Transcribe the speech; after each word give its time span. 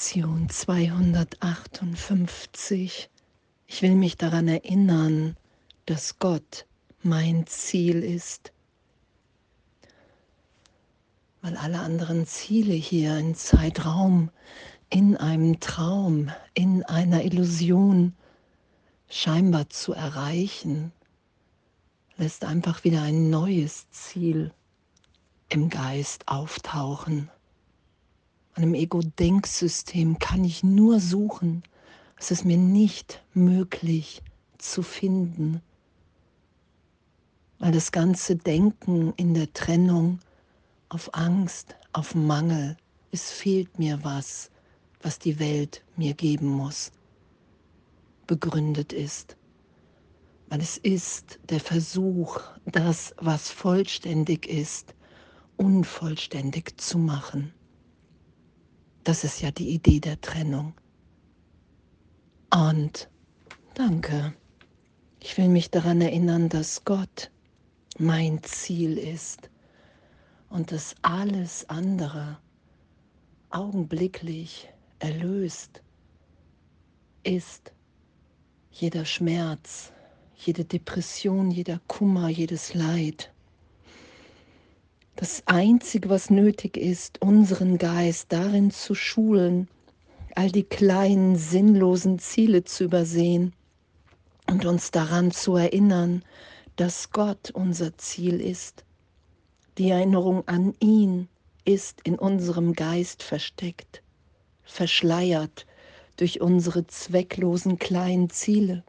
Lektion 0.00 0.48
258. 0.48 3.10
Ich 3.66 3.82
will 3.82 3.94
mich 3.94 4.16
daran 4.16 4.48
erinnern, 4.48 5.36
dass 5.84 6.18
Gott 6.18 6.64
mein 7.02 7.46
Ziel 7.46 8.02
ist. 8.02 8.50
Weil 11.42 11.54
alle 11.58 11.80
anderen 11.80 12.26
Ziele 12.26 12.72
hier 12.72 13.18
in 13.18 13.34
Zeitraum, 13.34 14.30
in 14.88 15.18
einem 15.18 15.60
Traum, 15.60 16.30
in 16.54 16.82
einer 16.84 17.22
Illusion 17.22 18.14
scheinbar 19.10 19.68
zu 19.68 19.92
erreichen, 19.92 20.92
lässt 22.16 22.46
einfach 22.46 22.84
wieder 22.84 23.02
ein 23.02 23.28
neues 23.28 23.90
Ziel 23.90 24.54
im 25.50 25.68
Geist 25.68 26.26
auftauchen 26.26 27.28
einem 28.60 28.74
Ego-Denksystem 28.74 30.18
kann 30.18 30.44
ich 30.44 30.62
nur 30.62 31.00
suchen. 31.00 31.62
Es 32.18 32.30
ist 32.30 32.44
mir 32.44 32.58
nicht 32.58 33.24
möglich 33.32 34.22
zu 34.58 34.82
finden, 34.82 35.62
weil 37.58 37.72
das 37.72 37.90
ganze 37.90 38.36
Denken 38.36 39.14
in 39.16 39.32
der 39.32 39.50
Trennung 39.54 40.18
auf 40.90 41.14
Angst, 41.14 41.74
auf 41.94 42.14
Mangel, 42.14 42.76
es 43.12 43.30
fehlt 43.30 43.78
mir 43.78 44.04
was, 44.04 44.50
was 45.00 45.18
die 45.18 45.38
Welt 45.38 45.82
mir 45.96 46.12
geben 46.12 46.48
muss, 46.48 46.92
begründet 48.26 48.92
ist. 48.92 49.36
Weil 50.50 50.60
es 50.60 50.76
ist 50.76 51.38
der 51.48 51.60
Versuch, 51.60 52.40
das, 52.66 53.14
was 53.16 53.50
vollständig 53.50 54.46
ist, 54.46 54.94
unvollständig 55.56 56.78
zu 56.78 56.98
machen. 56.98 57.54
Das 59.10 59.24
ist 59.24 59.40
ja 59.42 59.50
die 59.50 59.70
Idee 59.70 59.98
der 59.98 60.20
Trennung. 60.20 60.72
Und 62.48 63.10
danke. 63.74 64.34
Ich 65.18 65.36
will 65.36 65.48
mich 65.48 65.68
daran 65.68 66.00
erinnern, 66.00 66.48
dass 66.48 66.84
Gott 66.84 67.32
mein 67.98 68.40
Ziel 68.44 68.96
ist 68.96 69.50
und 70.48 70.70
dass 70.70 70.94
alles 71.02 71.68
andere 71.68 72.38
augenblicklich 73.48 74.68
erlöst 75.00 75.82
ist. 77.24 77.72
Jeder 78.70 79.04
Schmerz, 79.04 79.90
jede 80.36 80.64
Depression, 80.64 81.50
jeder 81.50 81.80
Kummer, 81.88 82.28
jedes 82.28 82.74
Leid. 82.74 83.32
Das 85.20 85.42
Einzige, 85.44 86.08
was 86.08 86.30
nötig 86.30 86.78
ist, 86.78 87.20
unseren 87.20 87.76
Geist 87.76 88.32
darin 88.32 88.70
zu 88.70 88.94
schulen, 88.94 89.68
all 90.34 90.50
die 90.50 90.62
kleinen, 90.62 91.36
sinnlosen 91.36 92.18
Ziele 92.18 92.64
zu 92.64 92.84
übersehen 92.84 93.52
und 94.48 94.64
uns 94.64 94.92
daran 94.92 95.30
zu 95.30 95.56
erinnern, 95.56 96.22
dass 96.76 97.10
Gott 97.10 97.50
unser 97.50 97.98
Ziel 97.98 98.40
ist. 98.40 98.86
Die 99.76 99.90
Erinnerung 99.90 100.48
an 100.48 100.74
ihn 100.80 101.28
ist 101.66 102.00
in 102.04 102.18
unserem 102.18 102.72
Geist 102.72 103.22
versteckt, 103.22 104.02
verschleiert 104.64 105.66
durch 106.16 106.40
unsere 106.40 106.86
zwecklosen 106.86 107.78
kleinen 107.78 108.30
Ziele, 108.30 108.84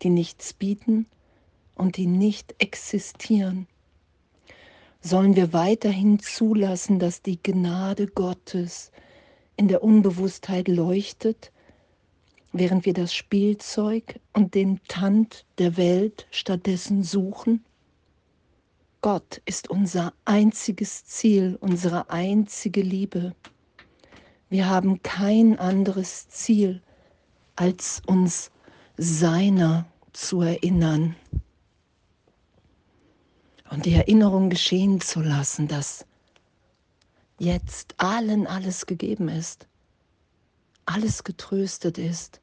die 0.00 0.08
nichts 0.08 0.54
bieten 0.54 1.04
und 1.74 1.98
die 1.98 2.06
nicht 2.06 2.54
existieren 2.56 3.66
sollen 5.02 5.34
wir 5.34 5.52
weiterhin 5.52 6.20
zulassen, 6.20 6.98
dass 6.98 7.22
die 7.22 7.42
Gnade 7.42 8.06
Gottes 8.06 8.92
in 9.56 9.68
der 9.68 9.82
Unbewusstheit 9.82 10.68
leuchtet, 10.68 11.52
während 12.52 12.86
wir 12.86 12.94
das 12.94 13.12
Spielzeug 13.12 14.20
und 14.32 14.54
den 14.54 14.80
Tand 14.86 15.44
der 15.58 15.76
Welt 15.76 16.26
stattdessen 16.30 17.02
suchen? 17.02 17.64
Gott 19.00 19.42
ist 19.44 19.68
unser 19.68 20.12
einziges 20.24 21.04
Ziel, 21.04 21.58
unsere 21.60 22.08
einzige 22.08 22.82
Liebe. 22.82 23.34
Wir 24.48 24.68
haben 24.68 25.02
kein 25.02 25.58
anderes 25.58 26.28
Ziel, 26.28 26.80
als 27.56 28.00
uns 28.06 28.52
seiner 28.96 29.86
zu 30.12 30.42
erinnern 30.42 31.16
und 33.72 33.86
die 33.86 33.94
Erinnerung 33.94 34.50
geschehen 34.50 35.00
zu 35.00 35.22
lassen, 35.22 35.66
dass 35.66 36.04
jetzt 37.38 37.94
allen 37.96 38.46
alles 38.46 38.84
gegeben 38.84 39.28
ist, 39.28 39.66
alles 40.84 41.24
getröstet 41.24 41.96
ist, 41.96 42.42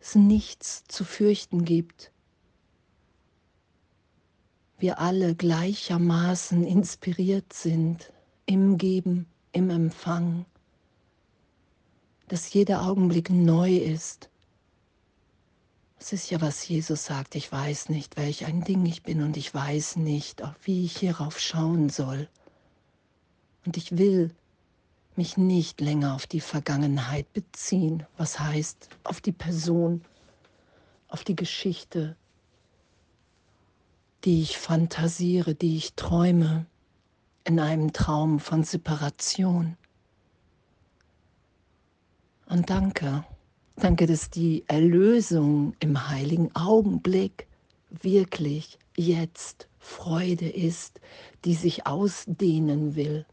es 0.00 0.14
nichts 0.14 0.84
zu 0.88 1.04
fürchten 1.04 1.66
gibt. 1.66 2.10
Wir 4.78 4.98
alle 4.98 5.34
gleichermaßen 5.34 6.64
inspiriert 6.64 7.52
sind 7.52 8.12
im 8.46 8.78
Geben, 8.78 9.26
im 9.52 9.68
Empfang, 9.68 10.46
dass 12.28 12.50
jeder 12.54 12.82
Augenblick 12.82 13.28
neu 13.28 13.76
ist 13.76 14.30
das 15.98 16.12
ist 16.12 16.30
ja, 16.30 16.40
was 16.40 16.66
Jesus 16.68 17.06
sagt. 17.06 17.34
Ich 17.34 17.50
weiß 17.50 17.88
nicht, 17.88 18.16
welch 18.16 18.44
ein 18.44 18.62
Ding 18.62 18.84
ich 18.86 19.02
bin 19.02 19.22
und 19.22 19.36
ich 19.36 19.52
weiß 19.52 19.96
nicht, 19.96 20.42
wie 20.62 20.84
ich 20.84 20.98
hierauf 20.98 21.40
schauen 21.40 21.88
soll. 21.88 22.28
Und 23.64 23.76
ich 23.76 23.96
will 23.96 24.34
mich 25.16 25.36
nicht 25.36 25.80
länger 25.80 26.14
auf 26.14 26.26
die 26.26 26.40
Vergangenheit 26.40 27.32
beziehen, 27.32 28.04
was 28.18 28.38
heißt 28.38 28.90
auf 29.04 29.20
die 29.20 29.32
Person, 29.32 30.04
auf 31.08 31.24
die 31.24 31.34
Geschichte, 31.34 32.16
die 34.24 34.42
ich 34.42 34.58
fantasiere, 34.58 35.54
die 35.54 35.76
ich 35.76 35.94
träume 35.94 36.66
in 37.44 37.58
einem 37.58 37.92
Traum 37.92 38.38
von 38.40 38.64
Separation. 38.64 39.76
Und 42.46 42.68
danke. 42.70 43.24
Danke, 43.78 44.06
dass 44.06 44.30
die 44.30 44.64
Erlösung 44.68 45.74
im 45.80 46.08
heiligen 46.08 46.54
Augenblick 46.56 47.46
wirklich 47.90 48.78
jetzt 48.96 49.68
Freude 49.78 50.48
ist, 50.48 50.98
die 51.44 51.54
sich 51.54 51.86
ausdehnen 51.86 52.96
will. 52.96 53.26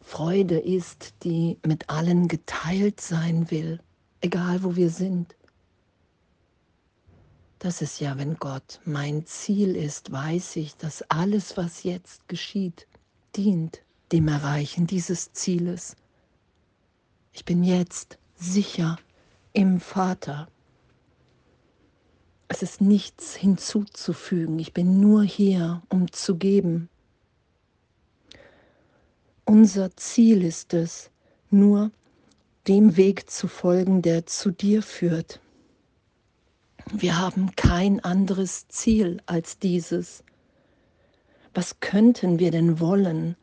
Freude 0.00 0.58
ist, 0.58 1.14
die 1.22 1.56
mit 1.64 1.88
allen 1.88 2.26
geteilt 2.26 3.00
sein 3.00 3.48
will, 3.52 3.80
egal 4.20 4.64
wo 4.64 4.74
wir 4.74 4.90
sind. 4.90 5.36
Das 7.60 7.80
ist 7.80 8.00
ja, 8.00 8.18
wenn 8.18 8.34
Gott 8.34 8.80
mein 8.84 9.24
Ziel 9.24 9.76
ist, 9.76 10.10
weiß 10.10 10.56
ich, 10.56 10.76
dass 10.76 11.02
alles, 11.02 11.56
was 11.56 11.84
jetzt 11.84 12.26
geschieht, 12.26 12.88
dient 13.36 13.82
dem 14.10 14.26
Erreichen 14.26 14.88
dieses 14.88 15.32
Zieles. 15.32 15.94
Ich 17.32 17.44
bin 17.44 17.62
jetzt 17.62 18.18
sicher 18.34 18.98
im 19.52 19.80
Vater. 19.80 20.48
Es 22.48 22.62
ist 22.62 22.80
nichts 22.80 23.34
hinzuzufügen. 23.34 24.58
Ich 24.58 24.72
bin 24.72 25.00
nur 25.00 25.22
hier, 25.22 25.82
um 25.88 26.10
zu 26.12 26.36
geben. 26.36 26.88
Unser 29.44 29.96
Ziel 29.96 30.44
ist 30.44 30.74
es, 30.74 31.10
nur 31.50 31.90
dem 32.68 32.96
Weg 32.96 33.30
zu 33.30 33.48
folgen, 33.48 34.02
der 34.02 34.26
zu 34.26 34.50
dir 34.50 34.82
führt. 34.82 35.40
Wir 36.92 37.18
haben 37.18 37.54
kein 37.56 38.02
anderes 38.04 38.68
Ziel 38.68 39.20
als 39.26 39.58
dieses. 39.58 40.24
Was 41.54 41.80
könnten 41.80 42.38
wir 42.38 42.50
denn 42.50 42.80
wollen, 42.80 43.36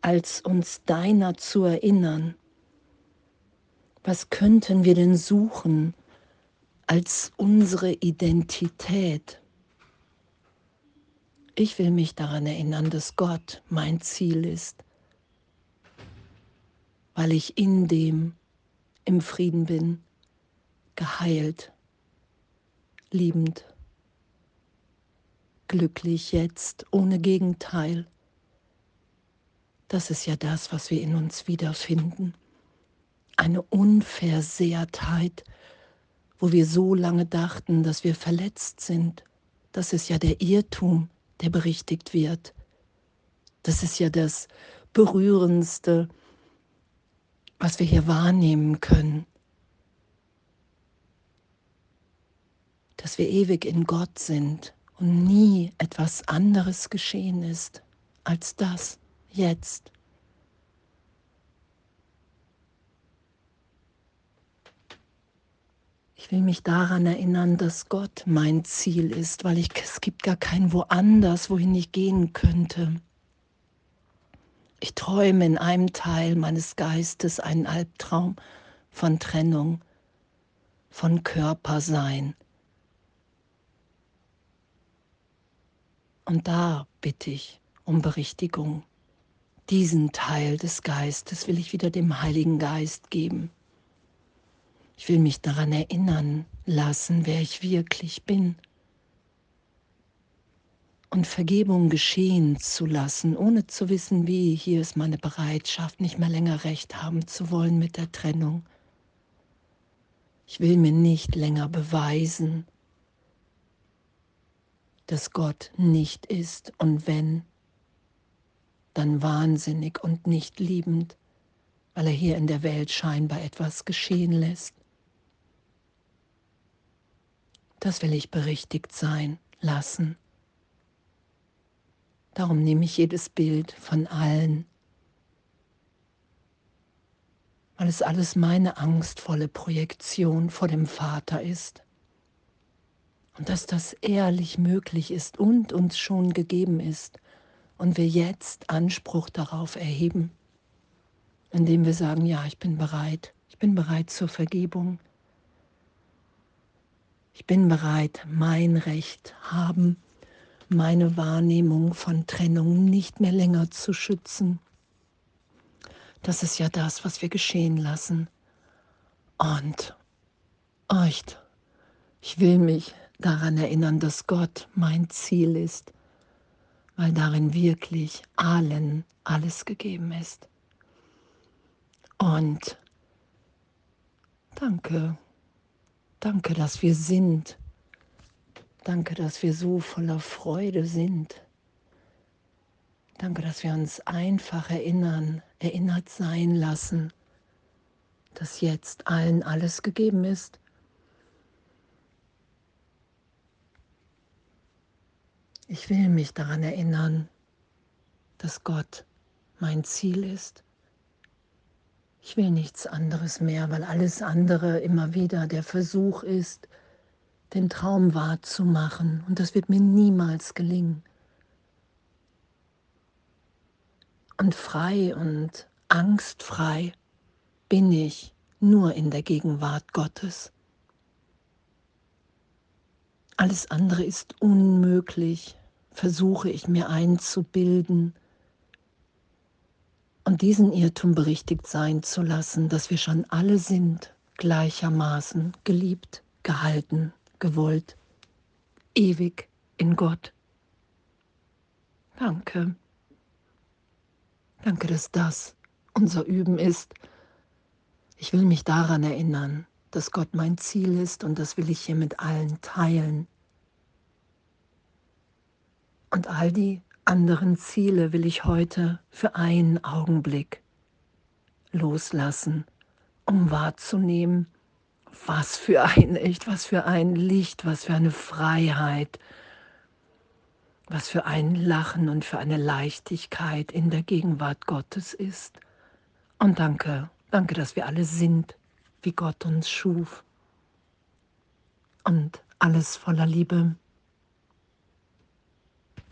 als 0.00 0.40
uns 0.40 0.82
deiner 0.84 1.36
zu 1.36 1.64
erinnern? 1.64 2.34
Was 4.04 4.30
könnten 4.30 4.84
wir 4.84 4.94
denn 4.94 5.16
suchen 5.16 5.94
als 6.86 7.32
unsere 7.36 7.92
Identität? 7.92 9.40
Ich 11.54 11.78
will 11.78 11.90
mich 11.90 12.14
daran 12.14 12.46
erinnern, 12.46 12.90
dass 12.90 13.16
Gott 13.16 13.62
mein 13.68 14.00
Ziel 14.00 14.44
ist, 14.44 14.82
weil 17.14 17.32
ich 17.32 17.58
in 17.58 17.88
dem 17.88 18.34
im 19.04 19.20
Frieden 19.20 19.66
bin, 19.66 20.02
geheilt, 20.96 21.72
liebend, 23.10 23.64
glücklich 25.68 26.32
jetzt, 26.32 26.86
ohne 26.90 27.18
Gegenteil. 27.18 28.06
Das 29.88 30.10
ist 30.10 30.26
ja 30.26 30.36
das, 30.36 30.72
was 30.72 30.90
wir 30.90 31.02
in 31.02 31.14
uns 31.16 31.48
wiederfinden 31.48 32.34
eine 33.42 33.60
Unversehrtheit, 33.60 35.42
wo 36.38 36.52
wir 36.52 36.64
so 36.64 36.94
lange 36.94 37.26
dachten, 37.26 37.82
dass 37.82 38.04
wir 38.04 38.14
verletzt 38.14 38.80
sind. 38.80 39.24
Das 39.72 39.92
ist 39.92 40.08
ja 40.08 40.18
der 40.18 40.40
Irrtum, 40.40 41.10
der 41.40 41.50
berichtigt 41.50 42.14
wird. 42.14 42.54
Das 43.64 43.82
ist 43.82 43.98
ja 43.98 44.10
das 44.10 44.46
Berührendste, 44.92 46.08
was 47.58 47.80
wir 47.80 47.86
hier 47.86 48.06
wahrnehmen 48.06 48.80
können, 48.80 49.26
dass 52.96 53.18
wir 53.18 53.28
ewig 53.28 53.64
in 53.64 53.84
Gott 53.84 54.20
sind 54.20 54.72
und 55.00 55.24
nie 55.24 55.72
etwas 55.78 56.28
anderes 56.28 56.90
geschehen 56.90 57.42
ist 57.42 57.82
als 58.22 58.54
das 58.54 59.00
jetzt. 59.30 59.90
Ich 66.22 66.30
will 66.30 66.40
mich 66.40 66.62
daran 66.62 67.04
erinnern, 67.04 67.56
dass 67.56 67.88
Gott 67.88 68.22
mein 68.26 68.64
Ziel 68.64 69.10
ist, 69.10 69.42
weil 69.42 69.58
ich, 69.58 69.70
es 69.82 70.00
gibt 70.00 70.22
gar 70.22 70.36
kein 70.36 70.72
woanders, 70.72 71.50
wohin 71.50 71.74
ich 71.74 71.90
gehen 71.90 72.32
könnte. 72.32 72.94
Ich 74.78 74.94
träume 74.94 75.44
in 75.44 75.58
einem 75.58 75.92
Teil 75.92 76.36
meines 76.36 76.76
Geistes 76.76 77.40
einen 77.40 77.66
Albtraum 77.66 78.36
von 78.88 79.18
Trennung, 79.18 79.80
von 80.90 81.24
Körpersein. 81.24 82.36
Und 86.24 86.46
da 86.46 86.86
bitte 87.00 87.32
ich 87.32 87.60
um 87.84 88.00
Berichtigung. 88.00 88.84
Diesen 89.70 90.12
Teil 90.12 90.56
des 90.56 90.82
Geistes 90.82 91.48
will 91.48 91.58
ich 91.58 91.72
wieder 91.72 91.90
dem 91.90 92.22
Heiligen 92.22 92.60
Geist 92.60 93.10
geben. 93.10 93.50
Ich 95.02 95.08
will 95.08 95.18
mich 95.18 95.40
daran 95.40 95.72
erinnern 95.72 96.46
lassen, 96.64 97.26
wer 97.26 97.40
ich 97.40 97.60
wirklich 97.60 98.22
bin. 98.22 98.54
Und 101.10 101.26
Vergebung 101.26 101.88
geschehen 101.88 102.60
zu 102.60 102.86
lassen, 102.86 103.36
ohne 103.36 103.66
zu 103.66 103.88
wissen, 103.88 104.28
wie. 104.28 104.54
Hier 104.54 104.80
ist 104.80 104.96
meine 104.96 105.18
Bereitschaft, 105.18 106.00
nicht 106.00 106.20
mehr 106.20 106.28
länger 106.28 106.62
recht 106.62 107.02
haben 107.02 107.26
zu 107.26 107.50
wollen 107.50 107.80
mit 107.80 107.96
der 107.96 108.12
Trennung. 108.12 108.64
Ich 110.46 110.60
will 110.60 110.76
mir 110.76 110.92
nicht 110.92 111.34
länger 111.34 111.68
beweisen, 111.68 112.64
dass 115.06 115.32
Gott 115.32 115.72
nicht 115.76 116.26
ist 116.26 116.72
und 116.78 117.08
wenn, 117.08 117.42
dann 118.94 119.20
wahnsinnig 119.20 120.00
und 120.04 120.28
nicht 120.28 120.60
liebend, 120.60 121.16
weil 121.94 122.06
er 122.06 122.12
hier 122.12 122.36
in 122.36 122.46
der 122.46 122.62
Welt 122.62 122.92
scheinbar 122.92 123.42
etwas 123.42 123.84
geschehen 123.84 124.30
lässt. 124.30 124.76
Das 127.82 128.00
will 128.00 128.14
ich 128.14 128.30
berichtigt 128.30 128.92
sein 128.92 129.40
lassen. 129.60 130.16
Darum 132.32 132.62
nehme 132.62 132.84
ich 132.84 132.96
jedes 132.96 133.28
Bild 133.28 133.72
von 133.72 134.06
allen, 134.06 134.66
weil 137.76 137.88
es 137.88 138.00
alles 138.00 138.36
meine 138.36 138.76
angstvolle 138.76 139.48
Projektion 139.48 140.48
vor 140.48 140.68
dem 140.68 140.86
Vater 140.86 141.42
ist. 141.42 141.82
Und 143.36 143.48
dass 143.48 143.66
das 143.66 143.94
ehrlich 143.94 144.58
möglich 144.58 145.10
ist 145.10 145.38
und 145.40 145.72
uns 145.72 145.98
schon 145.98 146.32
gegeben 146.32 146.78
ist 146.78 147.18
und 147.78 147.96
wir 147.96 148.06
jetzt 148.06 148.70
Anspruch 148.70 149.28
darauf 149.28 149.74
erheben, 149.74 150.30
indem 151.50 151.84
wir 151.84 151.94
sagen, 151.94 152.26
ja, 152.26 152.46
ich 152.46 152.58
bin 152.58 152.78
bereit, 152.78 153.34
ich 153.48 153.58
bin 153.58 153.74
bereit 153.74 154.08
zur 154.08 154.28
Vergebung. 154.28 155.00
Ich 157.34 157.46
bin 157.46 157.68
bereit, 157.68 158.26
mein 158.28 158.76
Recht 158.76 159.34
haben, 159.40 159.96
meine 160.68 161.16
Wahrnehmung 161.16 161.94
von 161.94 162.26
Trennung 162.26 162.84
nicht 162.84 163.20
mehr 163.20 163.32
länger 163.32 163.70
zu 163.70 163.94
schützen. 163.94 164.58
Das 166.22 166.42
ist 166.42 166.58
ja 166.58 166.68
das, 166.68 167.06
was 167.06 167.22
wir 167.22 167.30
geschehen 167.30 167.78
lassen. 167.78 168.28
Und 169.38 169.96
echt, 170.90 171.40
ich 172.20 172.38
will 172.38 172.58
mich 172.58 172.94
daran 173.18 173.56
erinnern, 173.56 173.98
dass 173.98 174.26
Gott 174.26 174.68
mein 174.74 175.08
Ziel 175.08 175.56
ist, 175.56 175.92
weil 176.96 177.12
darin 177.12 177.54
wirklich 177.54 178.22
allen 178.36 179.04
alles 179.24 179.64
gegeben 179.64 180.12
ist. 180.12 180.48
Und 182.18 182.76
danke 184.54 185.16
Danke, 186.22 186.54
dass 186.54 186.82
wir 186.82 186.94
sind. 186.94 187.58
Danke, 188.84 189.16
dass 189.16 189.42
wir 189.42 189.52
so 189.52 189.80
voller 189.80 190.20
Freude 190.20 190.86
sind. 190.86 191.42
Danke, 193.18 193.42
dass 193.42 193.64
wir 193.64 193.72
uns 193.72 193.98
einfach 194.06 194.70
erinnern, 194.70 195.42
erinnert 195.58 196.08
sein 196.08 196.54
lassen, 196.54 197.12
dass 198.34 198.60
jetzt 198.60 199.08
allen 199.08 199.42
alles 199.42 199.82
gegeben 199.82 200.22
ist. 200.22 200.60
Ich 205.66 205.90
will 205.90 206.08
mich 206.08 206.34
daran 206.34 206.62
erinnern, 206.62 207.28
dass 208.38 208.62
Gott 208.62 209.04
mein 209.58 209.82
Ziel 209.82 210.22
ist 210.22 210.62
ich 212.22 212.36
will 212.36 212.50
nichts 212.50 212.86
anderes 212.86 213.40
mehr, 213.40 213.70
weil 213.70 213.82
alles 213.82 214.22
andere 214.22 214.78
immer 214.78 215.12
wieder 215.12 215.48
der 215.48 215.64
Versuch 215.64 216.22
ist, 216.22 216.68
den 217.52 217.68
Traum 217.68 218.14
wahrzumachen. 218.14 219.24
Und 219.26 219.40
das 219.40 219.56
wird 219.56 219.68
mir 219.68 219.80
niemals 219.80 220.54
gelingen. 220.54 221.02
Und 224.38 224.54
frei 224.54 225.14
und 225.16 225.68
angstfrei 225.88 226.92
bin 227.68 227.90
ich 227.90 228.32
nur 228.60 228.94
in 228.94 229.10
der 229.10 229.22
Gegenwart 229.22 229.92
Gottes. 229.92 230.52
Alles 233.36 233.70
andere 233.70 234.04
ist 234.04 234.40
unmöglich, 234.40 235.56
versuche 235.90 236.50
ich 236.50 236.68
mir 236.68 236.88
einzubilden 236.88 238.14
und 240.24 240.42
diesen 240.42 240.72
Irrtum 240.72 241.14
berichtigt 241.14 241.66
sein 241.66 242.02
zu 242.02 242.22
lassen, 242.22 242.68
dass 242.68 242.90
wir 242.90 242.98
schon 242.98 243.24
alle 243.28 243.58
sind, 243.58 244.14
gleichermaßen 244.36 245.52
geliebt, 245.64 246.22
gehalten, 246.42 247.12
gewollt, 247.38 247.96
ewig 248.94 249.48
in 249.76 249.96
Gott. 249.96 250.32
Danke. 252.18 252.74
Danke, 254.62 254.86
dass 254.86 255.10
das 255.10 255.56
unser 255.94 256.24
Üben 256.24 256.58
ist. 256.58 256.94
Ich 258.16 258.32
will 258.32 258.44
mich 258.44 258.62
daran 258.64 259.02
erinnern, 259.02 259.66
dass 259.90 260.12
Gott 260.12 260.28
mein 260.32 260.56
Ziel 260.56 260.98
ist 260.98 261.24
und 261.24 261.38
das 261.38 261.56
will 261.56 261.68
ich 261.68 261.80
hier 261.80 261.96
mit 261.96 262.20
allen 262.20 262.60
teilen. 262.60 263.26
Und 266.10 266.28
all 266.28 266.52
die 266.52 266.80
anderen 267.12 267.58
Ziele 267.58 268.14
will 268.14 268.24
ich 268.24 268.44
heute 268.44 268.98
für 269.10 269.34
einen 269.34 269.84
Augenblick 269.84 270.62
loslassen, 271.70 272.64
um 273.26 273.50
wahrzunehmen, 273.50 274.46
was 275.26 275.58
für 275.58 275.84
ein 275.84 276.16
Echt, 276.16 276.46
was 276.46 276.64
für 276.64 276.86
ein 276.86 277.14
Licht, 277.14 277.66
was 277.66 277.84
für 277.84 277.92
eine 277.92 278.12
Freiheit, 278.12 279.18
was 280.86 281.10
für 281.10 281.26
ein 281.26 281.54
Lachen 281.54 282.08
und 282.08 282.24
für 282.24 282.38
eine 282.38 282.56
Leichtigkeit 282.56 283.72
in 283.72 283.90
der 283.90 284.02
Gegenwart 284.02 284.66
Gottes 284.66 285.12
ist. 285.12 285.58
Und 286.38 286.60
danke, 286.60 287.10
danke, 287.30 287.52
dass 287.52 287.76
wir 287.76 287.84
alle 287.84 288.04
sind, 288.04 288.56
wie 289.02 289.12
Gott 289.12 289.44
uns 289.44 289.68
schuf. 289.68 290.24
Und 292.04 292.42
alles 292.58 292.96
voller 292.96 293.26
Liebe. 293.26 293.76